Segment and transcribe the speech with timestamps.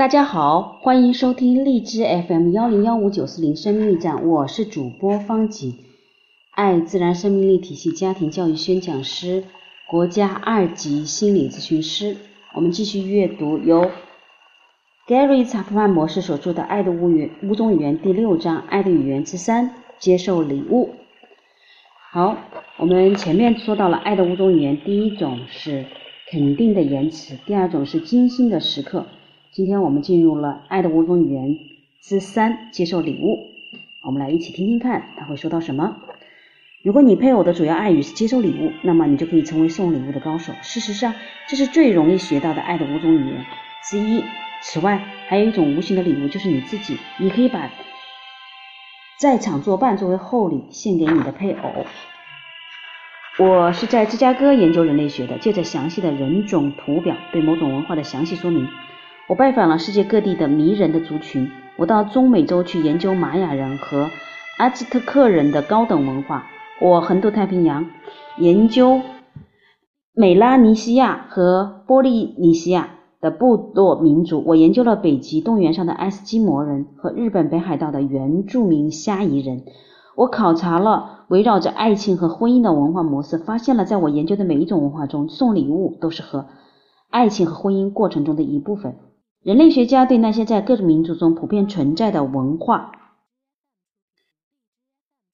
[0.00, 5.74] 大家好，欢迎收听荔枝 FM 幺零幺五九四零生命驿站，我是主播方吉，
[6.52, 9.44] 爱自然生命力体系家庭教育宣讲师，
[9.90, 12.16] 国家二级心理咨询师。
[12.54, 13.90] 我们继续阅读由
[15.06, 20.86] Gary 查普曼模式所著的《爱的物语物种语言》第六章《爱的语言之三：接受礼物》。
[22.10, 22.38] 好，
[22.78, 25.84] 我们前面说到了爱的五种语言，第一种是
[26.30, 29.04] 肯定的言辞，第二种是精心的时刻。
[29.52, 31.58] 今天我们进入了爱的五种语言
[32.00, 33.48] 之三，接受礼物。
[34.00, 35.96] 我们来一起听听看，他会说到什么。
[36.84, 40.52] 如果你配偶的主要爱语是接受礼物，那么你就可以成为送礼物的高手。
[40.62, 41.14] 事实上，
[41.48, 43.44] 这是最容易学到的爱的五种语言
[43.90, 44.22] 之一。
[44.62, 46.96] 此外，还有一种无形的礼物，就是你自己。
[47.18, 47.72] 你可以把
[49.18, 51.84] 在场作伴作为厚礼献给你的配偶。
[53.38, 58.68] 我是在芝加哥研究人类学的，借着详细的人种图表对某种文化的详细说明。
[59.30, 61.48] 我拜访了世界各地的迷人的族群。
[61.76, 64.10] 我到中美洲去研究玛雅人和
[64.58, 66.46] 阿兹特克人的高等文化。
[66.82, 67.86] 我横渡太平洋，
[68.38, 69.00] 研究
[70.14, 72.88] 美拉尼西亚和波利尼西亚
[73.20, 74.42] 的部落民族。
[74.44, 79.62] 我研究了北极冻原上的爱斯基摩人和日本北海道的原住民虾夷人。
[80.16, 86.46] 我考察了围绕着爱情和婚姻的文化模式，发现了在我研究的每一种文化中，送礼物都是和
[87.10, 88.96] 爱情和婚姻过程中的一部分。
[89.42, 92.92] 人类学家对那些在各种民族中普遍存在的文化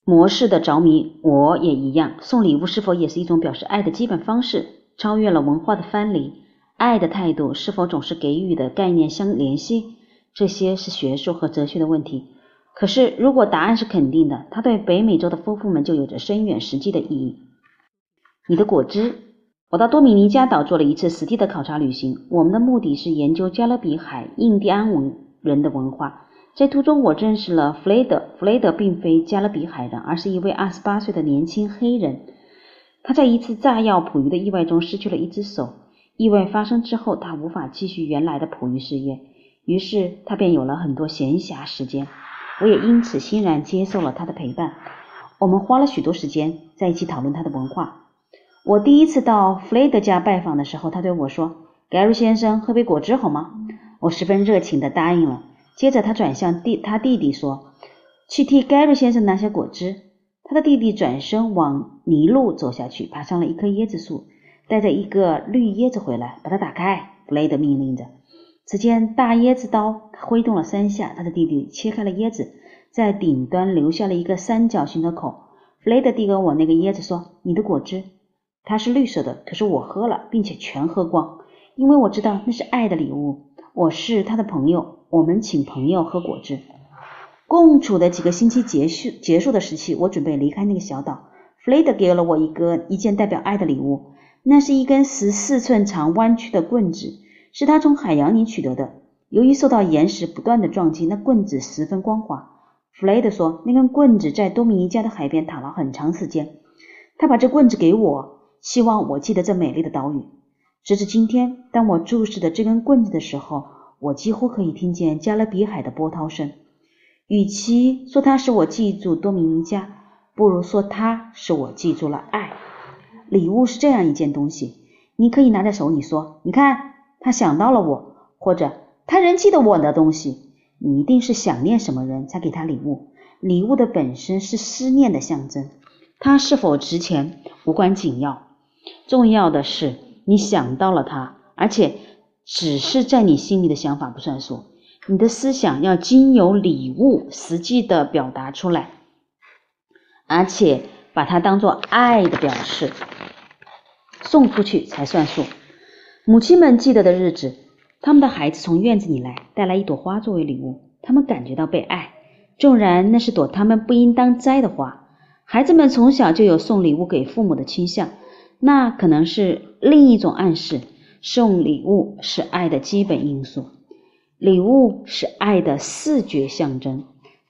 [0.05, 2.13] 模式的着迷，我也一样。
[2.21, 4.67] 送礼物是否也是一种表示爱的基本方式？
[4.97, 6.35] 超越了文化的藩篱，
[6.77, 9.97] 爱的态度是否总是给予的概念相联系？
[10.33, 12.29] 这些是学术和哲学的问题。
[12.77, 17.43] 可是，如果答案是肯定的，它对北美洲的夫妇们就有着深远实际的意义。
[18.47, 19.26] 你的果汁。
[19.69, 26.29] 我到多米尼加岛做了一次实地的考察旅行，我们的目的是研究加勒比海印第安文人的文化。
[26.55, 28.23] 在途中，我认识了弗雷德。
[28.39, 32.21] 弗雷德并非加勒比海人，而是一位二十八岁的年轻黑人。
[33.03, 35.75] 他在一次炸药捕鱼的意外中失去了一只手。
[36.17, 39.19] 意外发生之后，他无法继续原来的捕鱼事业，
[39.65, 42.07] 于是他便有了很多闲暇时间。
[42.61, 44.75] 我也因此欣然接受了他的陪伴。
[45.41, 48.06] 我们花了许多时间在一起讨论他的文化。
[48.67, 51.55] 我第一次到弗雷德家拜访的时候，他对我说
[51.89, 53.53] 盖瑞先生，喝杯果汁好吗？”
[54.03, 55.45] 我十分热情地答应了。
[55.77, 57.69] 接着他转向弟他弟弟说
[58.29, 59.95] ：“去替盖瑞先生拿些果汁。”
[60.43, 64.27] 他的弟弟转身往泥路走下去，爬上了一棵椰子树，
[64.67, 67.11] 带着一个绿椰子回来，把它打开。
[67.29, 68.07] 弗雷德命令着。
[68.67, 72.55] 只见大椰子刀挥动了三下，他的弟弟切开了椰子，
[72.91, 75.45] 在顶端留下了一个三角形的口。
[75.79, 78.03] 弗雷德递给我那个椰子说：“你的果汁。”
[78.69, 81.39] 它是绿色的，可是我喝了，并且全喝光，
[81.77, 83.53] 因为我知道那是爱的礼物。
[83.73, 86.59] 我是他的朋友，我们请朋友喝果汁。
[87.47, 91.29] 共处的几个星期结束结束的时期，我准备离开那个小岛。
[91.65, 97.21] 弗雷德给了我一个一件代表爱的礼物，那是一根十四寸长弯曲的棍子，
[97.53, 98.95] 是他从海洋里取得的。
[99.29, 102.51] 由于受到岩石不断的撞击，那棍子十分光滑。
[102.91, 106.57] 弗雷德说，那根棍子在多米尼加的海边躺了很长时间。
[107.17, 108.36] 他把这棍子给我。
[108.61, 110.25] 希望我记得这美丽的岛屿。
[110.85, 113.65] 直至今天，当我注视着这根棍子的时候，
[113.99, 116.53] 我几乎可以听见加勒比海的波涛声。
[117.27, 119.89] 与其说它使我记住多米尼加，
[120.35, 122.53] 不如说它使我记住了爱。
[123.29, 124.77] 礼物是这样一件东西，
[125.17, 128.73] 你可以拿在手里说：“你看，他想到了我。”或者
[129.07, 133.09] “他仍记得我的东西。”你一定是想念什么人才给他礼物。
[133.41, 135.71] 礼物的本身是思念的象征，
[136.21, 138.46] 它是否值钱无关紧要。
[139.07, 141.95] 重要的是，你想到了他，而且
[142.45, 144.65] 只是在你心里的想法不算数，
[145.07, 148.91] 你的思想要经由礼物实际的表达出来，
[150.27, 150.83] 而且
[151.13, 152.93] 把它当做爱的表示
[154.23, 155.45] 送出去才算数。
[156.25, 157.55] 母亲们记得的日子，
[158.01, 162.15] 他们的孩子从院子里来，带来一朵花作为礼物，他们感觉到被爱，
[162.59, 165.07] 纵然那是朵他们不应当摘的花。
[165.45, 168.09] 孩子们从小就有送礼物给父母的倾向。
[168.59, 170.81] 那可能是另一种暗示。
[171.23, 173.65] 送礼物是爱的基本因素，
[174.39, 177.05] 礼物是爱的视觉象征。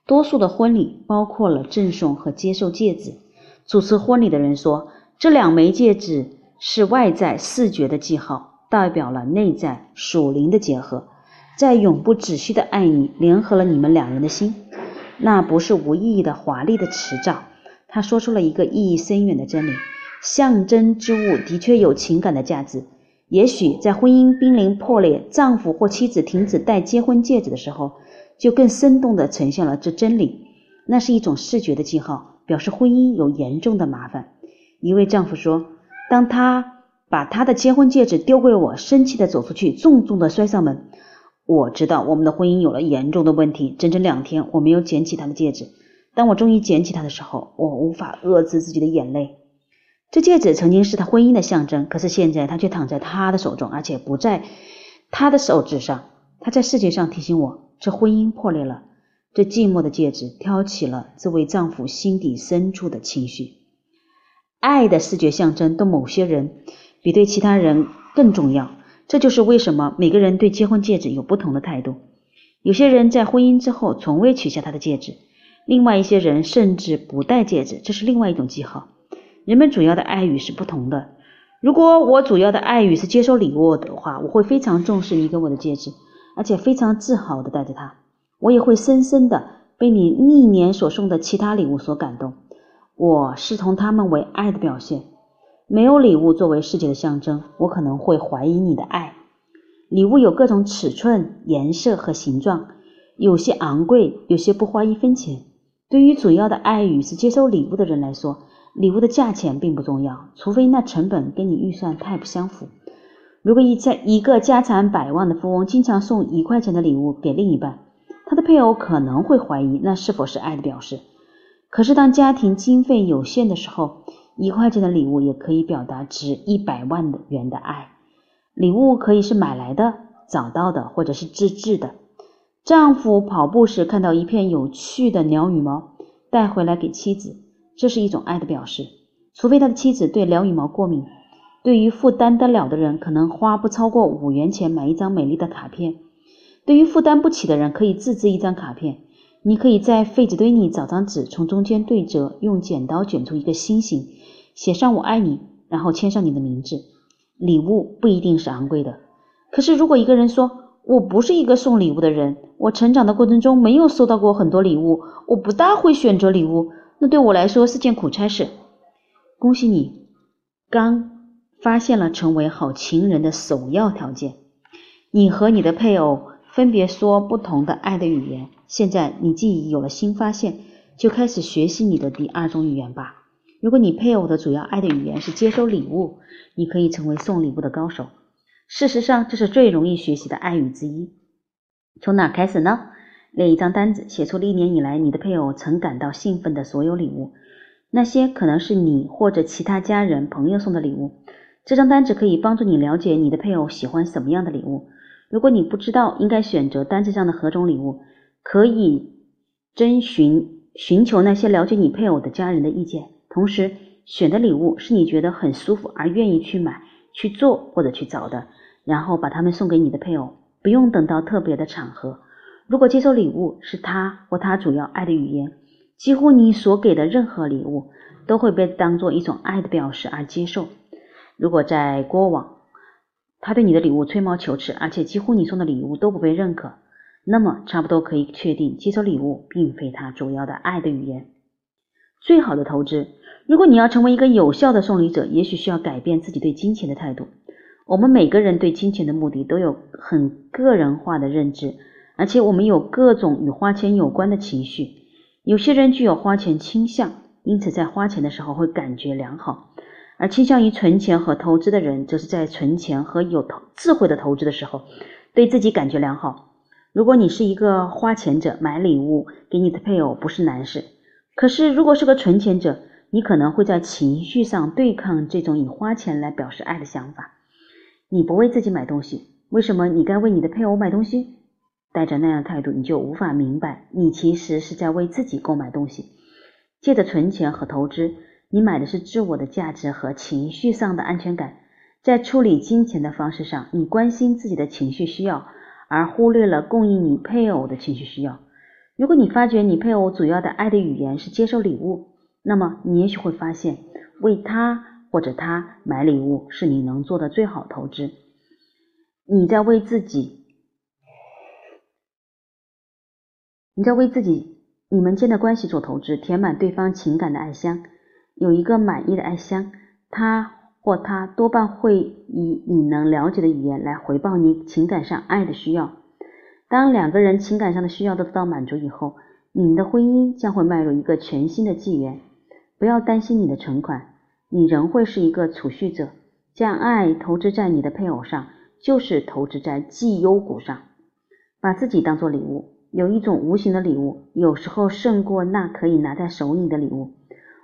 [0.07, 3.13] 多数的婚礼包括了赠送和接受戒指。
[3.67, 4.89] 主持婚礼的人说，
[5.19, 6.25] 这两枚戒指
[6.59, 11.09] 是外在视觉的记号，代表了内在属灵的结合，
[11.59, 14.55] 在永不止息的爱里联合了你们两人的心。
[15.19, 17.43] 那不是无意义的华丽的词藻。
[17.89, 19.73] 他说出了一个意义深远的真理。
[20.27, 22.83] 象征之物的确有情感的价值，
[23.29, 27.93] 也许在婚姻濒临破裂，丈夫或妻子停止戴结婚戒指的时候，
[28.37, 30.45] 就更生动地呈现了这真理。
[30.89, 34.33] 那是一种视觉的记号，表示婚姻有严重的麻烦。
[34.81, 35.65] 一位丈夫说
[36.11, 40.89] ：“当他把他的结婚戒指丢给我，生气地走出去，重重地摔上门。
[41.47, 43.77] 我知道我们的婚姻有了严重的问题。
[43.79, 45.67] 整整两天，我没有捡起他的戒指。
[46.17, 49.37] 当我终于捡起它的时候，我无法遏制自己的眼泪。”
[50.11, 54.45] 这戒指曾经是他婚姻的象征，可是现在他却躺在他的手中，而且不在
[55.11, 56.05] 他的手指上。
[56.39, 58.83] 他在视觉上提醒我，这婚姻破裂了。
[59.35, 63.55] 这寂寞的戒指挑起了这位丈夫心底深处的情绪。
[64.61, 66.63] 爱的视觉象征对某些人
[67.03, 68.71] 比对其他人更重要。
[69.09, 71.97] 这就是为什么每个人对结婚戒指有不同的态度。
[72.63, 75.15] 有些人在婚姻之后从未取下他的戒指，
[75.67, 78.89] 另外一些人甚至不戴戒指，这是另外一种记号。
[79.47, 81.07] 人们主要的爱语是不同的。
[81.63, 85.93] 如果我主要的爱语是接收礼物的话，我会非常重视你给我的戒指，
[86.37, 87.95] 而且非常自豪的带着它。
[88.41, 89.45] 我也会深深的
[89.79, 92.33] 被你历年所送的其他礼物所感动。
[92.97, 95.03] 我视同他们为爱的表现。
[95.69, 99.15] 没有礼物作为世界的象征，我可能会怀疑你的爱。
[99.89, 102.67] 礼物有各种尺寸、颜色和形状，
[103.17, 105.43] 有些昂贵，有些不花一分钱。
[105.89, 108.46] 对于主要的爱语是接收礼物的人来说，
[108.79, 112.69] 礼物的价钱并不重要，除非那成本跟你预算太不相符。
[113.41, 117.79] 如果一家一个家产百万的富翁经常送一块钱的礼物给另一半，
[118.27, 121.01] 他的配偶可能会怀疑那是否是爱的表示。
[121.71, 124.03] 可是当家庭经费有限的时候，
[124.37, 127.93] 一块钱的礼物也可以表达值一百万元的爱。
[128.53, 129.95] 礼物可以是买来的、
[130.29, 131.95] 找到的，或者是自制的。
[132.63, 135.93] 丈夫跑步时看到一片有趣的鸟羽毛，
[136.31, 137.46] 带回来给妻子。
[137.77, 138.87] 这是一种爱的表示，
[139.35, 141.05] 除非他的妻子对鸟羽毛过敏。
[141.63, 145.95] 对于负担得了的人，可能花不超过五元钱买一张美丽的卡片；
[146.65, 148.99] 对于负担不起的人，可以自制一张卡片。
[149.43, 154.07] 你可以在废纸堆里找张纸，从中间对折，用剪刀卷出一个心形，
[154.55, 156.85] 写上“我爱你”，然后签上你的名字。
[157.37, 159.01] 礼物不一定是昂贵的，
[159.51, 160.51] 可是如果一个人说
[160.85, 166.71] 我不是一个送礼物的人，我成长的过程中没有收到过很多礼物，我不大会选择礼物。
[166.99, 168.49] 那对我来说是件苦差事。
[169.39, 170.09] 恭喜你，
[170.71, 171.11] 刚
[171.61, 174.35] 发现了成为好情人的首要条件。
[175.11, 178.49] 你和你的配偶分别说不同的爱的语言。
[178.67, 180.61] 现在你既有了新发现，
[180.99, 183.23] 就开始学习你的第二种语言吧。
[183.61, 186.19] 如果你配偶的主要爱的语言是接收礼物，
[186.55, 188.07] 你可以成为送礼物的高手。
[188.69, 191.13] 事实上，这是最容易学习的爱语之一。
[192.01, 192.89] 从哪开始呢？
[193.37, 197.35] 列一张单子，写出历年以来你的配偶曾感到兴奋的所有礼物，
[197.91, 201.19] 那些可能是你或者其他家人、朋友送的礼物。
[201.63, 204.89] 这张单子可以帮助你了解你的配偶喜欢什么样的礼物。
[205.29, 208.01] 如果你不知道应该选择单子上的何种礼物，
[208.43, 209.13] 可以
[209.75, 213.03] 征询、寻求那些了解你配偶的家人的意见。
[213.29, 213.73] 同时，
[214.07, 216.81] 选的礼物是你觉得很舒服而愿意去买、
[217.13, 218.47] 去做或者去找的，
[218.85, 222.21] 然后把它们送给你的配偶，不用等到特别的场合。
[222.69, 225.53] 如果接受礼物是他或他主要爱的语言，
[225.97, 227.91] 几乎你所给的任何礼物
[228.27, 230.69] 都会被当做一种爱的表示而接受。
[231.37, 232.57] 如果在过往
[233.41, 236.73] 他对你的礼物吹毛求疵，而且几乎你送的礼物都不被认可，
[237.25, 241.29] 那么差不多可以确定接受礼物并非他主要的爱的语言。
[242.21, 243.07] 最好的投资，
[243.47, 247.29] 如果你要成为一个有效的送礼者，也许需要改变自己对金钱的态度。
[247.87, 251.75] 我们每个人对金钱的目的都有很个人化的认知。
[252.17, 254.95] 而且我们有各种与花钱有关的情绪，
[255.43, 259.75] 有些人具有花钱倾向，因此在花钱的时候会感觉良好；
[260.17, 264.83] 而倾向于存钱和投资的人，则是在存钱和有投智慧的投资的时候，
[265.35, 266.55] 对自己感觉良好。
[266.93, 270.81] 如果你是一个花钱者，买礼物给你的配偶不是难事；
[271.35, 272.79] 可是如果是个存钱者，
[273.11, 277.33] 你可能会在情绪上对抗这种以花钱来表示爱的想法。
[278.09, 281.35] 你不为自己买东西，为什么你该为你的配偶买东西？
[281.97, 286.05] 带着那样态度，你就无法明白，你其实是在为自己购买东西。
[286.83, 288.13] 借着存钱和投资，
[288.51, 291.55] 你买的是自我的价值和情绪上的安全感。
[292.03, 295.47] 在处理金钱的方式上，你关心自己的情绪需要，
[295.89, 298.41] 而忽略了供应你配偶的情绪需要。
[298.99, 302.09] 如果你发觉你配偶主要的爱的语言是接受礼物，
[302.43, 303.79] 那么你也许会发现，
[304.21, 308.11] 为他或者他买礼物是你能做的最好投资。
[309.27, 310.45] 你在为自己。
[313.79, 314.57] 你在为自己、
[314.89, 317.83] 你们间的关系做投资，填满对方情感的爱箱。
[318.35, 319.71] 有一个满意的爱箱，
[320.09, 325.93] 他或他多半会以你能了解的语言来回报你情感上爱的需要。
[326.71, 329.17] 当两个人情感上的需要都得到满足以后，
[329.53, 332.21] 你们的婚姻将会迈入一个全新的纪元。
[332.79, 334.15] 不要担心你的存款，
[334.49, 336.09] 你仍会是一个储蓄者。
[336.55, 338.47] 将爱投资在你的配偶上，
[338.83, 340.79] 就是投资在绩优股上。
[341.61, 347.15] 把自己当做礼物，有一种无形的礼物，有时候胜过那可以拿在手里的礼物。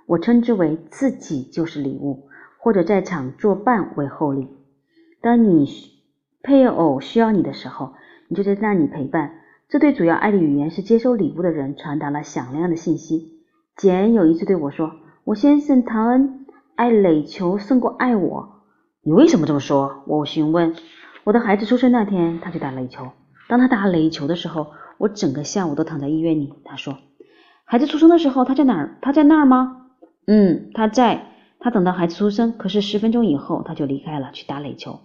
[0.05, 2.27] 我称之为自己就是礼物，
[2.59, 4.49] 或者在场作伴为厚礼。
[5.21, 5.65] 当你
[6.41, 7.93] 配偶需要你的时候，
[8.27, 9.35] 你就在那里陪伴。
[9.69, 13.31] 这对主要爱的语言是接收礼物的人传达了响亮的信息。
[13.75, 14.91] 简有一次对我说
[15.23, 18.61] ：“我先生唐恩爱垒球胜过爱我。”
[19.01, 20.03] 你为什么这么说？
[20.05, 20.75] 我询问。
[21.23, 23.07] 我的孩子出生那天，他去打垒球。
[23.47, 26.53] 当他打垒球的时候，我整个下午都躺在医院里。
[26.63, 26.97] 他说
[27.65, 28.97] ：“孩子出生的时候，他在哪儿？
[29.01, 29.89] 他在那儿吗？”
[30.27, 31.29] 嗯，他在。
[31.59, 34.99] 他等到孩子出生，可是十分钟以后他就离开了，去打垒球。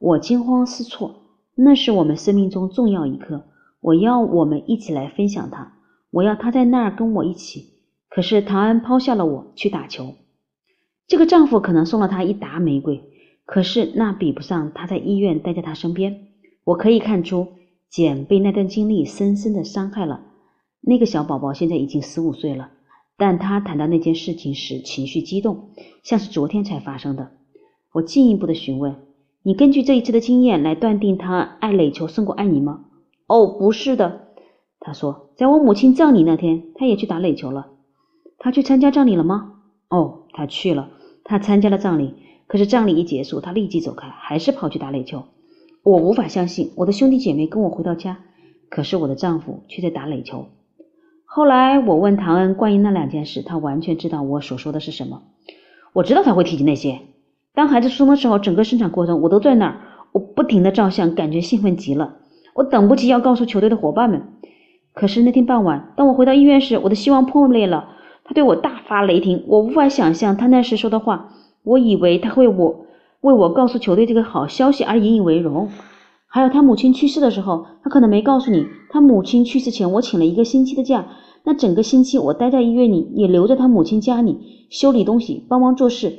[0.00, 1.14] 我惊慌失措，
[1.54, 3.44] 那是我们生命中重要一刻，
[3.80, 5.74] 我要我们一起来分享它。
[6.10, 7.72] 我要他在那儿跟我一起。
[8.08, 10.14] 可是唐安抛下了我去打球。
[11.06, 13.04] 这个丈夫可能送了他一打玫瑰，
[13.46, 16.26] 可是那比不上他在医院待在他身边。
[16.64, 17.48] 我可以看出，
[17.92, 20.22] 简被那段经历深深的伤害了。
[20.80, 22.70] 那个小宝宝现在已经十五岁了。
[23.18, 25.68] 但他谈到那件事情时，情绪激动，
[26.02, 27.32] 像是昨天才发生的。
[27.92, 28.96] 我进一步的询问
[29.44, 32.86] ：“你根据这一次的经验来断定他爱垒球胜过爱你吗
[33.28, 34.28] ？”“哦，不是的。”
[34.80, 37.68] 他说：“在我母亲葬礼那天，他也去打垒球了。
[38.38, 39.52] 他去参加葬礼了吗
[39.90, 40.88] ？”“哦，他去了。
[41.24, 42.14] 他参加了葬礼。
[42.46, 45.24] 可是葬礼一结束，他立即走开，还是跑去打垒球。
[45.82, 48.18] 我无法相信，我的兄弟姐妹跟我回到家，
[48.68, 50.46] 可是我的丈夫却在打垒球。”
[51.24, 55.22] 后来我问唐恩关于那两件事，他完全知道我所说的是什么。
[55.94, 57.00] 我知道他会提及那些。
[57.54, 59.80] 当孩子出生的时候，整个生产过程我都在那儿，
[60.12, 62.16] 我不停的照相，感觉兴奋极了。
[62.54, 64.22] 我等不及要告诉球队的伙伴们。
[64.94, 67.88] 可是那天傍晚，当我回到医院时，我的希望破裂了。
[68.24, 71.34] 他对我大发雷霆，我无法想象他那时说的话。
[71.64, 72.86] 我以为他会我
[73.22, 75.68] 为我告诉球队这个好消息而引以为荣。
[76.26, 81.06] 还有他母亲去世的时候，他可能没告诉你，他母亲去世前我请了一个星期的假，
[81.44, 84.38] 那整个星期我待在医院里，也留在他母亲家里
[84.70, 86.12] 修理东西，帮忙做事。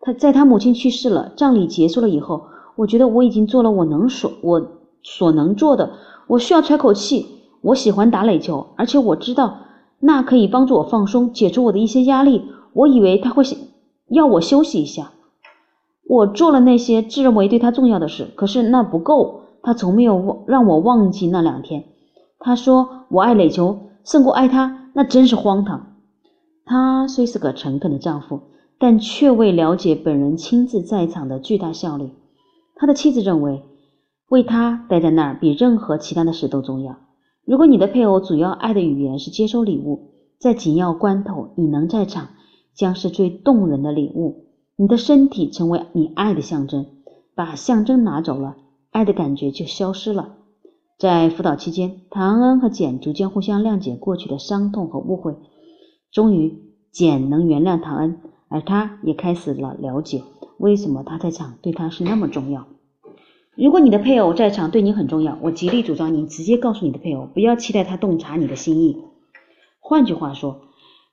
[0.00, 2.42] 他在他母亲去世了，葬礼结束了以后，
[2.76, 4.62] 我觉得我已经做了我能所我
[5.02, 5.92] 所能做的，
[6.26, 7.26] 我需要喘口气。
[7.62, 9.58] 我喜欢打垒球，而且我知道
[10.00, 12.42] 那可以帮助我放松，解除我的一些压力。
[12.72, 13.44] 我以为他会
[14.08, 15.12] 要我休息一下，
[16.12, 19.40] 我做了那些自认为对他重要的事，可是那不够。
[19.62, 21.84] 他从没有忘让我忘记那两天。
[22.38, 25.94] 他说我爱垒球胜过爱他，那真是荒唐。
[26.66, 28.40] 他虽是个诚恳的丈夫，
[28.78, 32.10] 但却未了解本人亲自在场的巨大效力。
[32.74, 33.62] 他的妻子认为，
[34.28, 36.96] 为他待在那儿比任何其他的事都重要。
[37.46, 42.28] 如果你的配偶主要爱的语言是接收礼物，在紧要关头你能在场，
[42.76, 44.51] 将是最动人的礼物。
[44.82, 46.86] 你的身体成为你爱的象征，
[47.36, 48.56] 把象征拿走了。
[48.90, 50.34] 爱的感觉就消失了。
[50.98, 55.36] 在辅导期间，唐恩和简逐渐互相谅解过去的伤痛和误会。
[56.10, 56.58] 终于，
[56.90, 60.24] 简能原谅唐恩，而他也开始了了解
[60.58, 62.66] 为什么他在场对他是那么重要。
[63.54, 68.98] 如果你的配偶在场对你很重要，我极力主张你直接告诉你的配偶，不要期待他洞察你的心意。
[69.78, 70.62] 换句话说，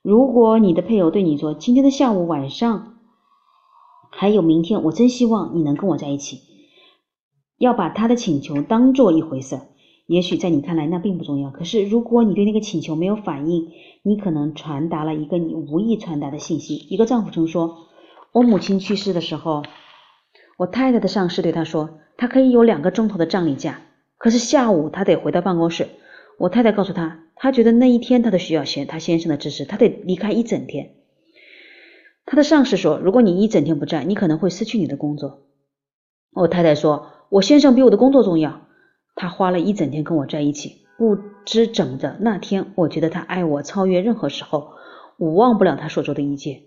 [0.02, 2.94] 如果你的配偶对你说：“今天的下午、晚上
[4.10, 6.42] 还有明天，我真希望你能跟我在一起。”
[7.58, 9.60] 要把他的请求当做一回事，
[10.06, 11.50] 也许在你看来那并不重要。
[11.50, 13.68] 可是如果你对那个请求没有反应，
[14.02, 16.74] 你可能传达了一个你无意传达的信息。
[16.76, 17.88] 一个丈夫曾说
[18.32, 19.62] ：“我母亲去世的时候，
[20.56, 23.82] 我太太的上司对他说，他可以有两个钟头的葬礼假，
[24.16, 25.86] 可是下午他得回到办公室。
[26.38, 30.94] 我太太告诉他，他觉得那一天他都需要先他先生的支持，他得离开一整天。
[32.24, 35.46] 他的上司说，如果你一整天不在，你可能会失去你的工作。
[36.32, 37.12] 我太太说。
[37.30, 38.62] 我先生比我的工作重要，
[39.14, 44.72] 他花了一整天跟我在一起，不知怎么的那天，我觉得他爱我超越任何时候，
[45.16, 46.62] 我忘不了他所做的一切。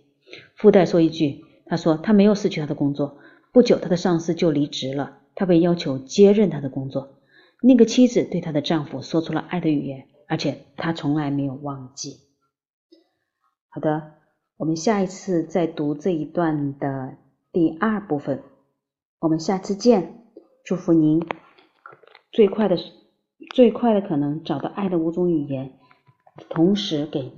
[0.56, 3.18] 附带说一句，他说他没有失去他的工作，
[3.52, 7.18] 不久他的上司就离职了，他被要求接任他的工作。
[7.62, 12.20] 那个妻子对她的丈夫说出了爱的语言，而且她从来没有忘记。
[13.68, 14.14] 好的，
[14.58, 17.18] 我们下一次再读这一段的
[17.52, 18.44] 第二部分，
[19.20, 20.20] 我们下次见。
[20.64, 21.22] 祝福您
[22.32, 22.78] 最快的、
[23.54, 25.74] 最快的可能找到爱的五种语言，
[26.50, 27.34] 同时给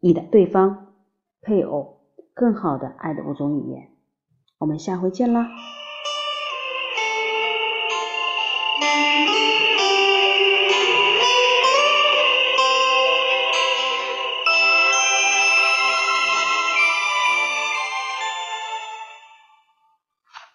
[0.00, 0.94] 你的对方
[1.42, 2.00] 配偶
[2.32, 3.90] 更好的爱的五种语言。
[4.58, 5.50] 我们下回见啦。